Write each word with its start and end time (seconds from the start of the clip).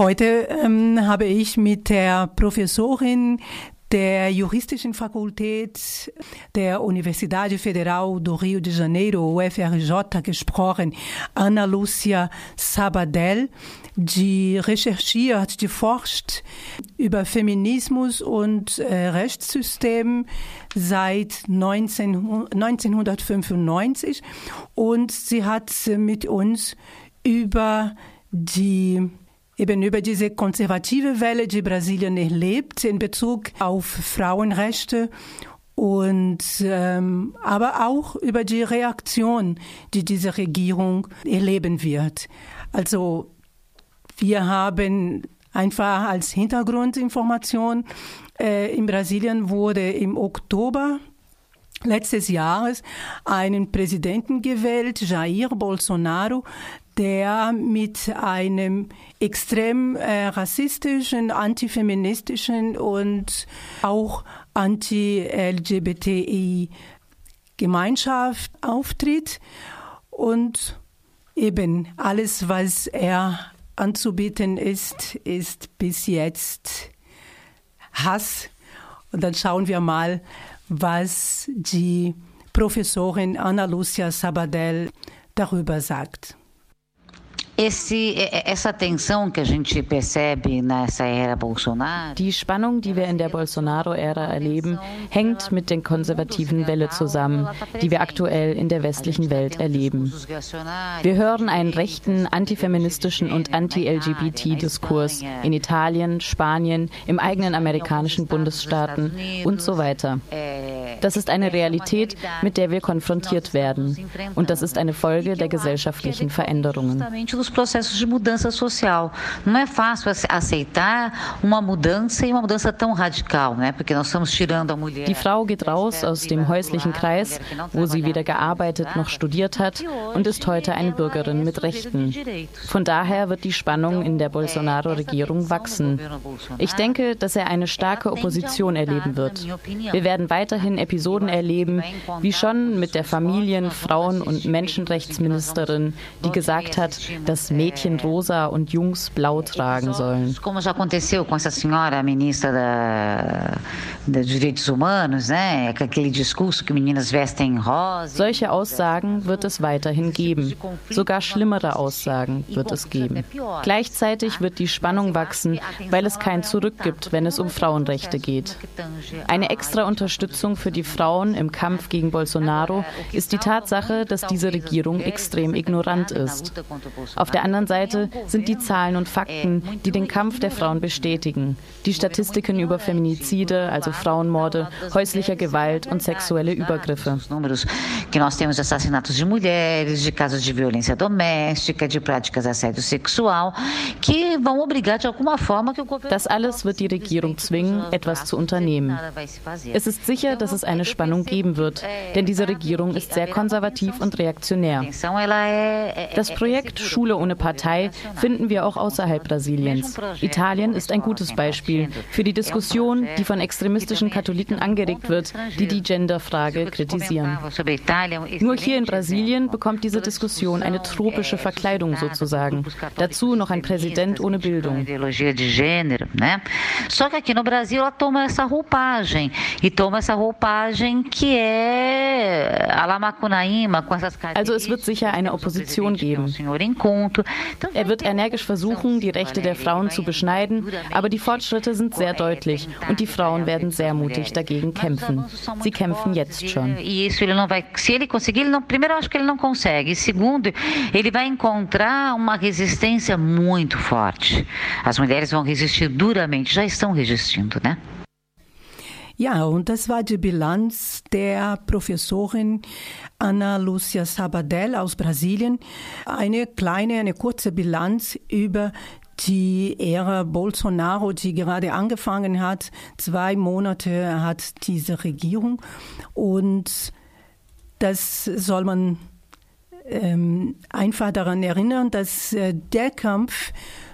Heute 0.00 0.48
ähm, 0.48 1.06
habe 1.06 1.26
ich 1.26 1.58
mit 1.58 1.90
der 1.90 2.26
Professorin 2.28 3.38
der 3.92 4.32
Juristischen 4.32 4.94
Fakultät 4.94 6.10
der 6.54 6.82
Universidade 6.82 7.58
Federal 7.58 8.18
do 8.18 8.34
Rio 8.36 8.60
de 8.60 8.72
Janeiro, 8.72 9.38
UFRJ, 9.38 10.22
gesprochen, 10.22 10.94
Ana 11.34 11.64
Lúcia 11.64 12.30
Sabadell, 12.56 13.50
die 13.94 14.56
recherchiert, 14.56 15.60
die 15.60 15.68
forscht 15.68 16.44
über 16.96 17.26
Feminismus 17.26 18.22
und 18.22 18.78
äh, 18.78 19.08
Rechtssystem 19.08 20.24
seit 20.74 21.42
19, 21.46 22.46
1995 22.54 24.22
und 24.74 25.12
sie 25.12 25.44
hat 25.44 25.70
mit 25.98 26.24
uns 26.24 26.74
über 27.22 27.94
die 28.30 29.10
eben 29.60 29.82
über 29.82 30.00
diese 30.00 30.30
konservative 30.30 31.20
Welle, 31.20 31.46
die 31.46 31.60
Brasilien 31.60 32.16
erlebt 32.16 32.82
in 32.84 32.98
Bezug 32.98 33.50
auf 33.58 33.84
Frauenrechte 33.84 35.10
und 35.74 36.42
ähm, 36.62 37.36
aber 37.42 37.86
auch 37.86 38.16
über 38.16 38.44
die 38.44 38.62
Reaktion, 38.62 39.60
die 39.92 40.02
diese 40.02 40.38
Regierung 40.38 41.08
erleben 41.26 41.82
wird. 41.82 42.28
Also 42.72 43.30
wir 44.16 44.46
haben 44.46 45.24
einfach 45.52 46.08
als 46.08 46.32
Hintergrundinformation 46.32 47.84
äh, 48.40 48.74
in 48.74 48.86
Brasilien 48.86 49.50
wurde 49.50 49.90
im 49.90 50.16
Oktober 50.16 51.00
letztes 51.84 52.28
Jahres 52.28 52.82
einen 53.24 53.72
Präsidenten 53.72 54.40
gewählt, 54.40 55.00
Jair 55.02 55.48
Bolsonaro, 55.50 56.44
der 57.00 57.52
mit 57.52 58.10
einem 58.14 58.90
extrem 59.20 59.96
äh, 59.96 60.26
rassistischen, 60.26 61.30
antifeministischen 61.30 62.76
und 62.76 63.46
auch 63.80 64.22
anti-LGBTI 64.52 65.08
Gemeinschaft 67.56 68.52
auftritt 68.60 69.40
und 70.10 70.78
eben 71.34 71.88
alles, 71.96 72.50
was 72.50 72.86
er 72.86 73.50
anzubieten 73.76 74.58
ist, 74.58 75.14
ist 75.14 75.78
bis 75.78 76.06
jetzt 76.06 76.90
Hass. 77.94 78.50
Und 79.10 79.24
dann 79.24 79.32
schauen 79.32 79.68
wir 79.68 79.80
mal, 79.80 80.20
was 80.68 81.50
die 81.54 82.14
Professorin 82.52 83.38
Ana 83.38 83.64
Lucia 83.64 84.10
Sabadell 84.10 84.90
darüber 85.34 85.80
sagt. 85.80 86.36
Esse, 87.62 88.14
essa 88.46 88.72
tensão 88.72 89.30
que 89.30 89.38
a 89.38 89.44
gente 89.44 89.82
percebe 89.82 90.62
nessa 90.62 91.04
era 91.04 91.36
Bolsonaro. 91.36 92.14
Die 92.14 92.32
Spannung, 92.32 92.80
die 92.80 92.96
wir 92.96 93.04
in 93.04 93.18
der 93.18 93.28
Bolsonaro-Ära 93.28 94.32
erleben, 94.32 94.78
hängt 95.10 95.52
mit 95.52 95.68
der 95.68 95.82
konservativen 95.82 96.66
Welle 96.66 96.88
zusammen, 96.88 97.46
die 97.82 97.90
wir 97.90 98.00
aktuell 98.00 98.56
in 98.56 98.70
der 98.70 98.82
westlichen 98.82 99.28
Welt 99.28 99.60
erleben. 99.60 100.10
Wir 101.02 101.16
hören 101.16 101.50
einen 101.50 101.74
rechten, 101.74 102.26
antifeministischen 102.26 103.30
und 103.30 103.52
anti-LGBT-Diskurs 103.52 105.22
in 105.42 105.52
Italien, 105.52 106.22
Spanien, 106.22 106.88
im 107.06 107.18
eigenen 107.18 107.54
amerikanischen 107.54 108.26
Bundesstaaten 108.26 109.12
und 109.44 109.60
so 109.60 109.76
weiter. 109.76 110.18
Das 111.00 111.16
ist 111.16 111.30
eine 111.30 111.52
Realität, 111.52 112.16
mit 112.42 112.56
der 112.56 112.70
wir 112.70 112.80
konfrontiert 112.80 113.54
werden. 113.54 113.96
Und 114.34 114.50
das 114.50 114.62
ist 114.62 114.78
eine 114.78 114.92
Folge 114.92 115.34
der 115.34 115.48
gesellschaftlichen 115.48 116.30
Veränderungen. 116.30 117.02
Não 119.46 119.58
é 119.58 119.66
fácil 119.66 120.10
aceitar 120.28 121.38
uma 121.42 121.60
mudança 121.60 122.26
e 122.26 122.32
uma 122.32 122.42
mudança 122.42 122.72
tão 122.72 122.92
radical, 122.92 123.54
né? 123.54 123.72
Porque 123.72 123.94
nós 123.94 124.06
estamos 124.06 124.30
tirando 124.30 124.70
a 124.72 124.76
mulher. 124.76 125.06
Die 125.06 125.14
Frau 125.14 125.44
geht 125.44 125.66
raus 125.66 126.04
aus 126.04 126.22
dem 126.22 126.48
häuslichen 126.48 126.92
Kreis, 126.92 127.40
wo 127.72 127.86
sie 127.86 128.04
weder 128.04 128.22
gearbeitet 128.22 128.96
noch 128.96 129.08
studiert 129.08 129.58
hat 129.58 129.82
und 130.14 130.26
ist 130.26 130.46
heute 130.46 130.74
eine 130.74 130.92
Bürgerin 130.92 131.44
mit 131.44 131.62
Rechten. 131.62 132.14
Von 132.66 132.84
daher 132.84 133.28
wird 133.28 133.44
die 133.44 133.52
Spannung 133.52 134.02
in 134.04 134.18
der 134.18 134.28
Bolsonaro-Regierung 134.28 135.50
wachsen. 135.50 136.00
Ich 136.58 136.72
denke, 136.74 137.16
dass 137.16 137.36
er 137.36 137.46
eine 137.48 137.66
starke 137.66 138.12
Opposition 138.12 138.76
erleben 138.76 139.16
wird. 139.16 139.46
Wir 139.66 140.04
werden 140.04 140.30
weiterhin 140.30 140.78
Episoden 140.90 141.28
erleben, 141.28 141.82
wie 142.20 142.32
schon 142.32 142.80
mit 142.80 142.96
der 142.96 143.04
Familien-, 143.04 143.70
Frauen- 143.70 144.22
und 144.22 144.44
Menschenrechtsministerin, 144.44 145.94
die 146.24 146.32
gesagt 146.32 146.76
hat, 146.76 146.98
dass 147.26 147.52
Mädchen 147.52 148.00
rosa 148.00 148.46
und 148.46 148.72
Jungs 148.72 149.10
blau 149.10 149.40
tragen 149.40 149.92
sollen. 149.92 150.34
Como 150.42 150.60
já 150.60 150.72
aconteceu 150.72 151.24
com 151.24 151.36
essa 151.36 151.50
senhora, 151.50 152.02
ministra 152.02 152.50
da, 152.50 153.56
dos 154.06 154.26
Direitos 154.26 154.68
Humanos, 154.68 155.28
né? 155.28 155.68
Aquele 155.68 156.10
discurso 156.10 156.64
que 156.64 156.72
meninas 156.72 157.12
vestem 157.12 157.58
rosa. 157.58 158.08
Solche 158.08 158.50
Aussagen 158.50 159.24
wird 159.26 159.44
es 159.44 159.62
weiterhin 159.62 160.12
geben. 160.12 160.54
Sogar 160.90 161.20
schlimmere 161.20 161.76
Aussagen 161.76 162.44
wird 162.48 162.72
es 162.72 162.90
geben. 162.90 163.22
Gleichzeitig 163.62 164.40
wird 164.40 164.58
die 164.58 164.66
Spannung 164.66 165.14
wachsen, 165.14 165.60
weil 165.90 166.04
es 166.04 166.18
kein 166.18 166.42
Zurück 166.42 166.74
gibt, 166.82 167.12
wenn 167.12 167.26
es 167.26 167.38
um 167.38 167.48
Frauenrechte 167.48 168.18
geht. 168.18 168.56
Eine 169.28 169.50
extra 169.50 169.84
Unterstützung 169.84 170.56
für 170.56 170.72
die 170.72 170.79
Frauen 170.82 171.34
im 171.34 171.52
Kampf 171.52 171.88
gegen 171.88 172.10
Bolsonaro 172.10 172.84
ist 173.12 173.32
die 173.32 173.38
Tatsache, 173.38 174.04
dass 174.04 174.22
diese 174.22 174.52
Regierung 174.52 175.00
extrem 175.00 175.54
ignorant 175.54 176.10
ist. 176.10 176.52
Auf 177.16 177.30
der 177.30 177.44
anderen 177.44 177.66
Seite 177.66 178.08
sind 178.26 178.48
die 178.48 178.58
Zahlen 178.58 178.96
und 178.96 179.08
Fakten, 179.08 179.62
die 179.84 179.90
den 179.90 180.08
Kampf 180.08 180.40
der 180.40 180.50
Frauen 180.50 180.80
bestätigen. 180.80 181.56
Die 181.86 181.94
Statistiken 181.94 182.60
über 182.60 182.78
Feminizide, 182.78 183.70
also 183.70 183.92
Frauenmorde, 183.92 184.68
häuslicher 184.94 185.36
Gewalt 185.36 185.86
und 185.86 186.02
sexuelle 186.02 186.52
Übergriffe. 186.52 187.18
Que 188.10 188.18
nós 188.18 188.36
temos 188.36 188.58
assassinatos 188.58 189.16
de 189.16 189.24
mulheres, 189.24 190.02
de 190.02 190.12
casos 190.12 190.42
de 190.42 190.52
violência 190.52 190.96
doméstica, 190.96 191.86
de 191.86 192.00
práticas 192.00 192.44
de 192.44 192.50
assédio 192.50 192.82
sexual, 192.82 193.52
que 194.00 194.38
vão 194.38 194.60
obrigar 194.60 194.98
de 194.98 195.06
alguma 195.06 195.38
forma 195.38 195.72
que 195.72 195.80
o 195.80 195.84
governo. 195.84 196.10
Das 196.10 196.26
alles 196.26 196.64
wird 196.64 196.80
die 196.80 196.86
Regierung 196.86 197.36
zwingen, 197.38 197.84
etwas 197.92 198.24
zu 198.24 198.36
unternehmen. 198.36 198.98
Es 199.72 199.86
ist 199.86 200.04
sicher, 200.06 200.36
dass 200.36 200.52
es 200.52 200.64
eine 200.70 200.84
Spannung 200.84 201.24
geben 201.24 201.56
wird, 201.56 201.82
denn 202.14 202.24
diese 202.24 202.48
Regierung 202.48 202.94
ist 202.94 203.12
sehr 203.12 203.26
konservativ 203.26 204.00
und 204.00 204.18
reaktionär. 204.18 204.84
Das 206.14 206.34
Projekt 206.34 206.78
Schule 206.78 207.16
ohne 207.16 207.36
Partei 207.36 207.90
finden 208.16 208.48
wir 208.48 208.64
auch 208.64 208.76
außerhalb 208.76 209.24
Brasiliens. 209.24 209.98
Italien 210.20 210.72
ist 210.72 210.92
ein 210.92 211.02
gutes 211.02 211.34
Beispiel 211.34 211.88
für 212.10 212.24
die 212.24 212.32
Diskussion, 212.32 213.06
die 213.18 213.24
von 213.24 213.40
extremistischen 213.40 214.10
Katholiken 214.10 214.58
angeregt 214.58 215.08
wird, 215.08 215.32
die 215.58 215.66
die 215.66 215.82
Genderfrage 215.82 216.66
kritisieren. 216.66 217.38
Nur 218.40 218.56
hier 218.56 218.78
in 218.78 218.84
Brasilien 218.84 219.50
bekommt 219.50 219.84
diese 219.84 220.00
Diskussion 220.00 220.62
eine 220.62 220.82
tropische 220.82 221.36
Verkleidung 221.36 221.96
sozusagen. 221.96 222.64
Dazu 222.96 223.34
noch 223.34 223.50
ein 223.50 223.62
Präsident 223.62 224.20
ohne 224.20 224.38
Bildung. 224.38 224.86
Só 226.88 227.08
que 227.08 227.16
aqui 227.16 227.34
no 227.34 227.42
Brasil 227.42 227.80
ela 227.80 227.90
toma 227.90 228.24
essa 228.24 228.44
roupagem 228.44 229.32
e 229.62 229.70
toma 229.70 229.98
essa 229.98 230.14
roupagem 230.14 230.59
Also 234.34 234.54
es 234.54 234.68
wird 234.68 234.82
sicher 234.82 235.12
eine 235.12 235.32
Opposition 235.32 235.94
geben. 235.94 236.34
Er 237.74 237.88
wird 237.88 238.02
energisch 238.04 238.44
versuchen, 238.44 239.00
die 239.00 239.10
Rechte 239.10 239.40
der 239.40 239.54
Frauen 239.54 239.90
zu 239.90 240.02
beschneiden, 240.04 240.70
aber 240.92 241.08
die 241.08 241.18
Fortschritte 241.18 241.74
sind 241.74 241.94
sehr 241.94 242.14
deutlich 242.14 242.68
und 242.88 243.00
die 243.00 243.06
Frauen 243.06 243.46
werden 243.46 243.70
sehr 243.70 243.94
mutig 243.94 244.32
dagegen 244.32 244.74
kämpfen. 244.74 245.24
Sie 245.60 245.70
kämpfen 245.70 246.14
jetzt 246.14 246.48
schon. 246.48 246.76
Se 247.74 247.92
ele 247.94 248.06
conseguir, 248.06 248.40
ele 248.42 248.50
não, 248.50 248.62
primeiro 248.62 248.94
eu 248.94 248.98
acho 248.98 249.10
que 249.10 249.16
ele 249.16 249.26
não 249.26 249.36
consegue. 249.36 249.94
Segundo, 249.94 250.52
ele 250.92 251.10
vai 251.10 251.26
encontrar 251.26 252.14
uma 252.14 252.36
resistência 252.36 253.16
muito 253.16 253.78
forte. 253.78 254.46
As 254.84 254.98
mulheres 254.98 255.30
vão 255.30 255.42
resistir 255.42 255.88
duramente, 255.88 256.54
já 256.54 256.64
estão 256.64 256.92
resistindo, 256.92 257.60
né? 257.62 257.76
Ja, 259.20 259.44
und 259.44 259.68
das 259.68 259.90
war 259.90 260.02
die 260.02 260.16
Bilanz 260.16 261.04
der 261.12 261.58
Professorin 261.66 262.62
Ana 263.18 263.58
Lucia 263.58 264.06
Sabadell 264.06 264.74
aus 264.74 264.96
Brasilien. 264.96 265.58
Eine 266.06 266.46
kleine, 266.46 267.00
eine 267.00 267.12
kurze 267.12 267.52
Bilanz 267.52 268.18
über 268.30 268.72
die 269.26 269.76
Ära 269.78 270.22
Bolsonaro, 270.22 271.12
die 271.12 271.34
gerade 271.34 271.74
angefangen 271.74 272.40
hat. 272.40 272.70
Zwei 272.96 273.36
Monate 273.36 274.22
hat 274.22 274.66
diese 274.66 275.04
Regierung 275.04 275.60
und 276.14 276.90
das 277.78 278.24
soll 278.24 278.64
man 278.64 278.96
ähm, 279.84 280.56
einfach 280.70 281.12
daran 281.12 281.42
erinnern, 281.42 281.90
dass 281.90 282.32
äh, 282.32 282.54
der 282.54 282.90
Kampf 282.90 283.52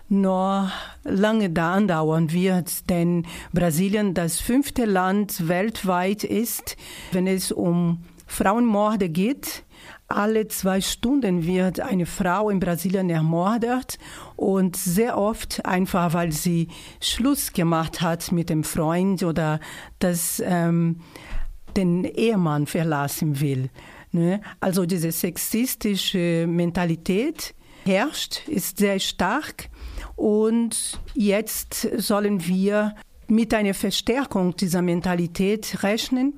noch 0.09 0.71
lange 1.05 1.51
da 1.51 1.75
andauern 1.75 2.33
wird, 2.33 2.89
denn 2.91 3.27
Brasilien 3.53 4.15
das 4.15 4.41
fünfte 4.41 4.85
Land 4.85 5.49
weltweit 5.49 6.25
ist, 6.25 6.77
wenn 7.13 7.27
es 7.27 7.53
um 7.53 8.05
Frauenmorde 8.27 9.09
geht 9.09 9.65
alle 10.09 10.47
zwei 10.47 10.81
Stunden 10.81 11.47
wird 11.47 11.81
eine 11.81 12.07
Frau 12.07 12.49
in 12.51 12.61
Brasilien 12.61 13.11
ermordet 13.11 13.99
und 14.37 14.77
sehr 14.77 15.19
oft 15.19 15.65
einfach, 15.67 16.15
weil 16.15 16.31
sie 16.31 16.69
Schluss 17.01 17.53
gemacht 17.53 18.01
hat 18.01 18.31
mit 18.31 18.49
dem 18.49 18.63
Freund 18.63 19.25
oder 19.25 19.59
das 19.99 20.41
ähm, 20.45 21.01
den 21.77 22.05
Ehemann 22.05 22.67
verlassen 22.67 23.41
will. 23.41 23.69
Ne? 24.13 24.41
Also 24.61 24.87
diese 24.87 25.11
sexistische 25.11 26.47
Mentalität 26.49 27.55
herrscht, 27.87 28.49
ist 28.49 28.79
sehr 28.79 28.99
stark 28.99 29.69
und 30.17 31.01
jetzt 31.15 31.89
sollen 31.97 32.47
wir 32.47 32.95
mit 33.29 33.55
einer 33.55 33.75
Verstärkung 33.75 34.57
dieser 34.57 34.83
Mentalität 34.83 35.83
rechnen 35.83 36.35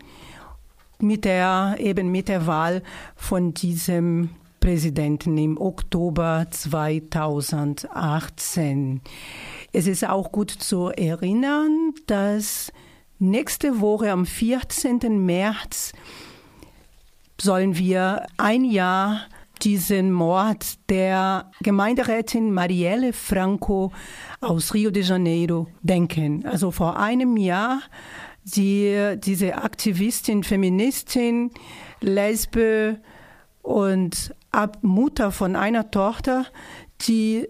mit 1.01 1.25
der, 1.25 1.77
eben 1.79 2.11
mit 2.11 2.29
der 2.29 2.47
Wahl 2.47 2.83
von 3.15 3.55
diesem 3.55 4.31
Präsidenten 4.61 5.39
im 5.39 5.59
Oktober 5.61 6.47
2018. 6.51 9.01
Es 9.73 9.87
ist 9.87 10.07
auch 10.09 10.33
gut 10.33 10.51
zu 10.51 10.89
erinnern, 10.89 11.95
dass 12.07 12.73
nächste 13.19 13.81
Woche 13.81 14.11
am 14.11 14.27
14. 14.27 15.25
März 15.25 15.93
sollen 17.41 17.79
wir 17.79 18.27
ein 18.37 18.65
Jahr 18.65 19.21
diesen 19.63 20.13
Mord 20.13 20.89
der 20.89 21.51
Gemeinderätin 21.63 22.53
Marielle 22.53 23.13
Franco 23.13 23.93
aus 24.41 24.75
Rio 24.75 24.91
de 24.91 25.03
Janeiro 25.03 25.69
denken. 25.83 26.45
Also 26.47 26.71
vor 26.71 26.99
einem 26.99 27.37
Jahr 27.37 27.81
die, 28.45 29.17
diese 29.19 29.57
Aktivistin, 29.57 30.43
Feministin, 30.43 31.51
Lesbe 32.01 33.01
und 33.63 34.35
Mutter 34.83 35.31
von 35.31 35.57
einer 35.57 35.91
Tochter, 35.91 36.47
die 37.03 37.47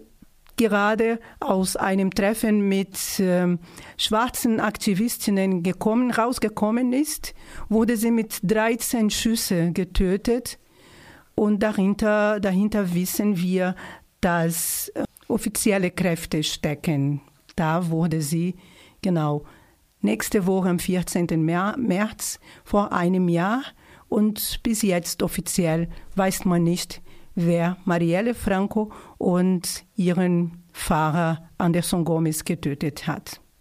gerade 0.57 1.19
aus 1.39 1.77
einem 1.77 2.11
Treffen 2.11 2.67
mit 2.67 2.97
ähm, 3.19 3.59
schwarzen 3.97 4.59
Aktivistinnen 4.59 5.63
gekommen, 5.63 6.11
rausgekommen 6.11 6.91
ist, 6.91 7.33
wurde 7.69 7.95
sie 7.95 8.11
mit 8.11 8.39
13 8.43 9.09
Schüsse 9.09 9.71
getötet. 9.71 10.59
Und 11.39 11.63
dahinter, 11.63 12.41
dahinter 12.41 12.93
wissen 12.93 13.37
wir, 13.37 13.73
dass 14.19 14.89
äh, 14.89 15.05
offizielle 15.29 15.89
Kräfte 15.89 16.43
stecken. 16.43 17.21
Da 17.55 17.89
wurde 17.89 18.21
sie 18.21 18.55
genau 19.01 19.45
nächste 20.01 20.45
Woche 20.45 20.67
am 20.67 20.79
14. 20.79 21.27
März 21.41 22.41
vor 22.65 22.91
einem 22.91 23.29
Jahr 23.29 23.63
und 24.09 24.59
bis 24.63 24.81
jetzt 24.81 25.23
offiziell 25.23 25.87
weiß 26.17 26.43
man 26.43 26.65
nicht, 26.65 27.01
wer 27.35 27.77
Marielle 27.85 28.35
Franco 28.35 28.91
und 29.17 29.85
ihren 29.95 30.61
Fahrer 30.73 31.49
Anderson 31.57 32.03
Gomez 32.03 32.43
getötet 32.43 33.07
hat. 33.07 33.39